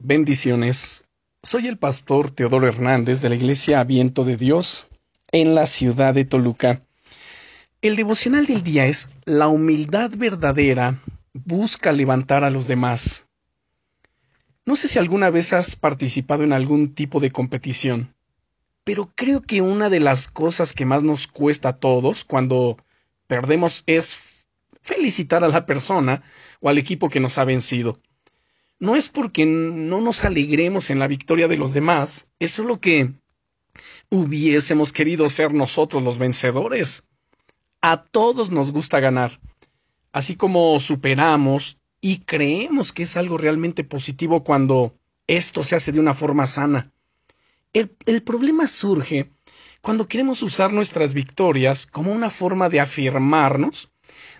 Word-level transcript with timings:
Bendiciones. 0.00 1.06
Soy 1.42 1.66
el 1.66 1.76
pastor 1.76 2.30
Teodoro 2.30 2.68
Hernández 2.68 3.20
de 3.20 3.30
la 3.30 3.34
Iglesia 3.34 3.82
Viento 3.82 4.24
de 4.24 4.36
Dios 4.36 4.86
en 5.32 5.56
la 5.56 5.66
ciudad 5.66 6.14
de 6.14 6.24
Toluca. 6.24 6.80
El 7.82 7.96
devocional 7.96 8.46
del 8.46 8.62
día 8.62 8.86
es 8.86 9.10
La 9.24 9.48
humildad 9.48 10.12
verdadera 10.16 11.02
busca 11.32 11.90
levantar 11.90 12.44
a 12.44 12.50
los 12.50 12.68
demás. 12.68 13.26
No 14.64 14.76
sé 14.76 14.86
si 14.86 15.00
alguna 15.00 15.30
vez 15.30 15.52
has 15.52 15.74
participado 15.74 16.44
en 16.44 16.52
algún 16.52 16.94
tipo 16.94 17.18
de 17.18 17.32
competición, 17.32 18.14
pero 18.84 19.10
creo 19.16 19.42
que 19.42 19.62
una 19.62 19.90
de 19.90 19.98
las 19.98 20.28
cosas 20.28 20.74
que 20.74 20.84
más 20.84 21.02
nos 21.02 21.26
cuesta 21.26 21.70
a 21.70 21.76
todos 21.76 22.22
cuando 22.22 22.76
perdemos 23.26 23.82
es 23.86 24.46
felicitar 24.80 25.42
a 25.42 25.48
la 25.48 25.66
persona 25.66 26.22
o 26.60 26.68
al 26.68 26.78
equipo 26.78 27.08
que 27.08 27.18
nos 27.18 27.36
ha 27.38 27.44
vencido 27.44 27.98
no 28.80 28.96
es 28.96 29.08
porque 29.08 29.44
no 29.44 30.00
nos 30.00 30.24
alegremos 30.24 30.90
en 30.90 30.98
la 30.98 31.08
victoria 31.08 31.48
de 31.48 31.56
los 31.56 31.74
demás, 31.74 32.28
es 32.38 32.52
solo 32.52 32.80
que 32.80 33.12
hubiésemos 34.10 34.92
querido 34.92 35.28
ser 35.28 35.52
nosotros 35.52 36.02
los 36.02 36.18
vencedores. 36.18 37.04
A 37.80 38.02
todos 38.04 38.50
nos 38.50 38.72
gusta 38.72 39.00
ganar, 39.00 39.40
así 40.12 40.36
como 40.36 40.78
superamos 40.80 41.78
y 42.00 42.18
creemos 42.18 42.92
que 42.92 43.04
es 43.04 43.16
algo 43.16 43.38
realmente 43.38 43.84
positivo 43.84 44.44
cuando 44.44 44.94
esto 45.26 45.64
se 45.64 45.76
hace 45.76 45.92
de 45.92 46.00
una 46.00 46.14
forma 46.14 46.46
sana. 46.46 46.92
El, 47.72 47.94
el 48.06 48.22
problema 48.22 48.66
surge 48.66 49.30
cuando 49.80 50.08
queremos 50.08 50.42
usar 50.42 50.72
nuestras 50.72 51.12
victorias 51.12 51.86
como 51.86 52.12
una 52.12 52.30
forma 52.30 52.68
de 52.68 52.80
afirmarnos, 52.80 53.90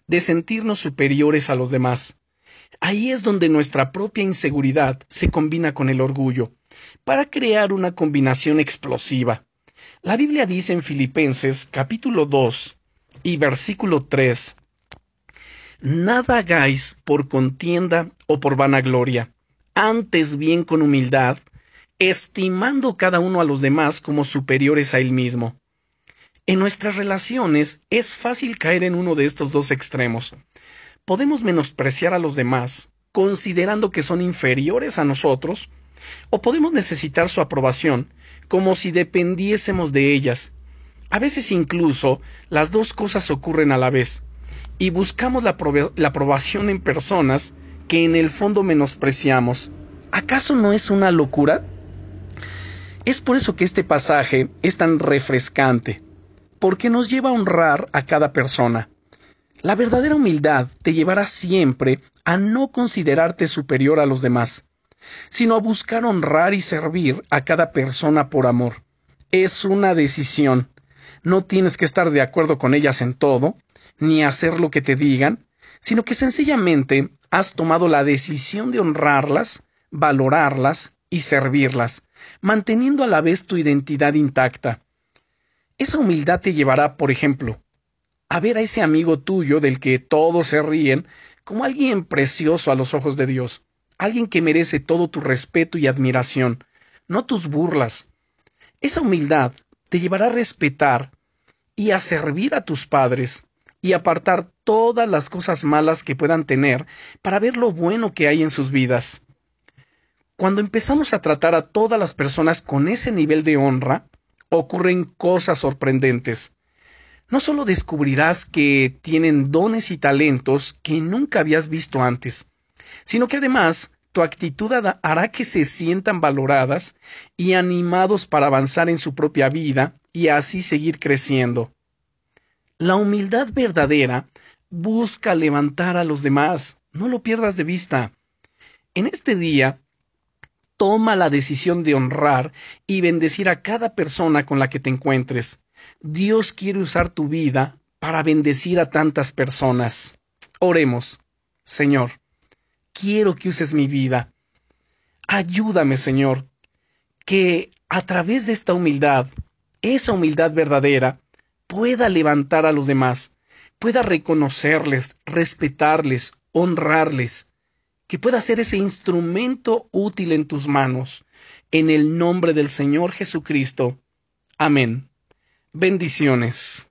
de 0.07 0.21
sentirnos 0.21 0.81
superiores 0.81 1.51
a 1.51 1.55
los 1.55 1.71
demás. 1.71 2.18
Ahí 2.81 3.11
es 3.11 3.23
donde 3.23 3.49
nuestra 3.49 3.93
propia 3.93 4.23
inseguridad 4.23 5.01
se 5.09 5.31
combina 5.31 5.75
con 5.75 5.89
el 5.89 6.01
orgullo, 6.01 6.53
para 7.05 7.29
crear 7.29 7.73
una 7.73 7.93
combinación 7.95 8.61
explosiva. 8.61 9.45
La 10.03 10.17
Biblia 10.17 10.47
dice 10.47 10.73
en 10.73 10.83
Filipenses 10.83 11.69
capítulo 11.71 12.27
2 12.27 12.77
y 13.23 13.37
versículo 13.37 14.05
3 14.05 14.57
Nada 15.81 16.39
hagáis 16.39 16.97
por 17.05 17.29
contienda 17.29 18.09
o 18.27 18.41
por 18.41 18.57
vanagloria, 18.57 19.33
antes 19.75 20.37
bien 20.37 20.65
con 20.65 20.83
humildad, 20.83 21.39
estimando 21.99 22.97
cada 22.97 23.19
uno 23.19 23.41
a 23.41 23.45
los 23.45 23.61
demás 23.61 24.01
como 24.01 24.25
superiores 24.25 24.95
a 24.95 24.99
él 24.99 25.13
mismo. 25.13 25.57
En 26.47 26.59
nuestras 26.59 26.97
relaciones 26.97 27.83
es 27.91 28.17
fácil 28.17 28.59
caer 28.59 28.83
en 28.83 28.95
uno 28.95 29.15
de 29.15 29.25
estos 29.25 29.53
dos 29.53 29.71
extremos 29.71 30.35
podemos 31.09 31.43
menospreciar 31.43 32.13
a 32.13 32.19
los 32.19 32.37
demás 32.37 32.91
considerando 33.13 33.91
que 33.91 34.03
son 34.03 34.21
inferiores 34.21 34.99
a 34.99 35.07
nosotros, 35.07 35.71
o 36.29 36.43
podemos 36.43 36.71
necesitar 36.71 37.31
su 37.31 37.41
aprobación 37.41 38.13
como 38.47 38.77
si 38.77 38.91
dependiésemos 38.91 39.95
de 39.95 40.13
ellas. 40.13 40.53
A 41.09 41.19
veces 41.19 41.51
incluso 41.51 42.21
las 42.51 42.73
dos 42.73 42.93
cosas 42.93 43.31
ocurren 43.31 43.73
a 43.73 43.79
la 43.79 43.89
vez, 43.89 44.23
y 44.77 44.91
buscamos 44.91 45.45
la, 45.45 45.57
la 45.97 46.09
aprobación 46.09 46.69
en 46.69 46.79
personas 46.79 47.55
que 47.89 48.05
en 48.05 48.15
el 48.15 48.29
fondo 48.29 48.63
menospreciamos. 48.63 49.73
¿Acaso 50.13 50.57
no 50.57 50.75
es 50.75 50.91
una 50.91 51.11
locura? 51.11 51.65
Es 53.07 53.23
por 53.23 53.35
eso 53.35 53.57
que 53.57 53.65
este 53.65 53.83
pasaje 53.83 54.51
es 54.61 54.77
tan 54.77 54.99
refrescante, 54.99 56.03
porque 56.59 56.91
nos 56.91 57.09
lleva 57.09 57.31
a 57.31 57.33
honrar 57.33 57.89
a 57.95 58.05
cada 58.05 58.35
persona, 58.35 58.91
la 59.63 59.75
verdadera 59.75 60.15
humildad 60.15 60.69
te 60.83 60.93
llevará 60.93 61.27
siempre 61.27 62.01
a 62.25 62.37
no 62.37 62.69
considerarte 62.69 63.47
superior 63.47 64.01
a 64.01 64.07
los 64.07 64.23
demás, 64.23 64.67
sino 65.29 65.57
a 65.57 65.61
buscar 65.61 66.05
honrar 66.05 66.55
y 66.55 66.61
servir 66.61 67.23
a 67.31 67.45
cada 67.45 67.73
persona 67.73 68.31
por 68.31 68.47
amor. 68.47 68.85
Es 69.31 69.65
una 69.65 69.95
decisión. 69.95 70.71
No 71.23 71.45
tienes 71.45 71.77
que 71.77 71.85
estar 71.85 72.11
de 72.11 72.21
acuerdo 72.21 72.59
con 72.59 72.75
ellas 72.75 73.03
en 73.03 73.15
todo, 73.15 73.57
ni 73.99 74.23
hacer 74.23 74.61
lo 74.61 74.71
que 74.71 74.81
te 74.81 74.97
digan, 74.97 75.47
sino 75.81 76.05
que 76.05 76.15
sencillamente 76.15 77.11
has 77.31 77.55
tomado 77.55 77.89
la 77.89 78.05
decisión 78.05 78.71
de 78.71 78.81
honrarlas, 78.81 79.65
valorarlas 79.91 80.95
y 81.11 81.21
servirlas, 81.21 82.05
manteniendo 82.41 83.05
a 83.05 83.07
la 83.07 83.21
vez 83.21 83.47
tu 83.47 83.57
identidad 83.57 84.15
intacta. 84.15 84.81
Esa 85.79 85.99
humildad 85.99 86.41
te 86.41 86.53
llevará, 86.53 86.97
por 86.97 87.11
ejemplo, 87.11 87.63
a 88.29 88.41
ver 88.41 88.59
a 88.59 88.61
ese 88.61 88.83
amigo 88.83 89.19
tuyo 89.19 89.61
del 89.61 89.81
que 89.81 89.99
todos 89.99 90.49
se 90.49 90.63
ríen 90.63 91.07
como 91.45 91.65
alguien 91.65 92.05
precioso 92.05 92.71
a 92.71 92.75
los 92.75 92.93
ojos 92.93 93.17
de 93.17 93.27
Dios, 93.27 93.63
alguien 93.97 94.27
que 94.27 94.43
merece 94.43 94.81
todo 94.81 95.09
tu 95.09 95.21
respeto 95.21 95.79
y 95.79 95.87
admiración, 95.87 96.63
no 97.07 97.25
tus 97.25 97.49
burlas. 97.49 98.11
Esa 98.81 99.01
humildad 99.01 99.53
te 99.89 99.99
llevará 99.99 100.27
a 100.27 100.33
respetar 100.33 101.11
y 101.75 101.93
a 101.93 102.01
servir 102.01 102.55
a 102.55 102.65
tus 102.65 102.87
padres 102.87 103.45
y 103.81 103.95
apartar 103.95 104.51
todas 104.65 105.09
las 105.09 105.31
cosas 105.31 105.65
malas 105.65 106.03
que 106.03 106.17
puedan 106.17 106.45
tener 106.45 106.87
para 107.23 107.39
ver 107.39 107.57
lo 107.57 107.73
bueno 107.73 108.13
que 108.13 108.29
hay 108.29 108.43
en 108.43 108.51
sus 108.51 108.71
vidas. 108.71 109.23
Cuando 110.37 110.61
empezamos 110.61 111.15
a 111.15 111.23
tratar 111.23 111.55
a 111.55 111.63
todas 111.63 111.99
las 111.99 112.13
personas 112.13 112.61
con 112.61 112.89
ese 112.89 113.11
nivel 113.11 113.43
de 113.43 113.57
honra, 113.57 114.07
ocurren 114.51 115.05
cosas 115.05 115.59
sorprendentes 115.59 116.53
no 117.31 117.41
solo 117.41 117.65
descubrirás 117.65 118.47
que 118.47 118.99
tienen 119.03 119.51
dones 119.51 119.91
y 119.91 119.99
talentos 119.99 120.79
que 120.83 121.01
nunca 121.01 121.41
habías 121.41 121.69
visto 121.69 122.03
antes, 122.03 122.49
sino 123.05 123.29
que 123.29 123.37
además 123.37 123.93
tu 124.13 124.23
actitud 124.23 124.73
hará 125.03 125.29
que 125.31 125.45
se 125.45 125.65
sientan 125.65 126.21
valoradas 126.21 126.97
y 127.37 127.53
animados 127.53 128.27
para 128.27 128.47
avanzar 128.47 128.89
en 128.89 128.99
su 128.99 129.15
propia 129.15 129.49
vida 129.49 129.95
y 130.13 130.29
así 130.29 130.63
seguir 130.63 130.99
creciendo. 130.99 131.73
La 132.79 132.97
humildad 132.97 133.49
verdadera 133.53 134.27
busca 134.71 135.35
levantar 135.35 135.97
a 135.97 136.05
los 136.05 136.23
demás, 136.23 136.79
no 136.93 137.09
lo 137.09 137.23
pierdas 137.23 137.57
de 137.57 137.65
vista. 137.65 138.13
En 138.95 139.07
este 139.07 139.37
día, 139.37 139.81
toma 140.79 141.17
la 141.17 141.29
decisión 141.29 141.85
de 141.85 141.95
honrar 141.95 142.53
y 142.87 143.03
bendecir 143.03 143.51
a 143.51 143.61
cada 143.61 143.95
persona 143.95 144.47
con 144.47 144.59
la 144.59 144.71
que 144.71 144.81
te 144.81 144.89
encuentres. 144.89 145.61
Dios 146.01 146.55
quiere 146.55 146.81
usar 146.81 147.11
tu 147.11 147.29
vida 147.29 147.77
para 147.99 148.23
bendecir 148.23 148.81
a 148.81 148.89
tantas 148.89 149.33
personas. 149.33 150.19
Oremos. 150.61 151.21
Señor, 151.65 152.13
quiero 152.93 153.35
que 153.37 153.51
uses 153.51 153.75
mi 153.75 153.89
vida. 153.89 154.33
Ayúdame, 155.27 155.97
Señor, 155.97 156.47
que 157.27 157.71
a 157.89 158.01
través 158.03 158.47
de 158.47 158.53
esta 158.53 158.73
humildad, 158.73 159.27
esa 159.83 160.13
humildad 160.13 160.53
verdadera, 160.53 161.21
pueda 161.67 162.09
levantar 162.09 162.65
a 162.65 162.73
los 162.73 162.87
demás, 162.87 163.35
pueda 163.79 164.03
reconocerles, 164.03 165.17
respetarles, 165.27 166.33
honrarles, 166.53 167.49
que 168.09 168.19
pueda 168.19 168.41
ser 168.41 168.59
ese 168.59 168.79
instrumento 168.79 169.89
útil 169.93 170.33
en 170.33 170.47
tus 170.47 170.67
manos. 170.67 171.25
En 171.71 171.91
el 171.91 172.19
nombre 172.19 172.55
del 172.55 172.71
Señor 172.71 173.13
Jesucristo. 173.13 174.01
Amén. 174.57 175.09
Bendiciones. 175.73 176.88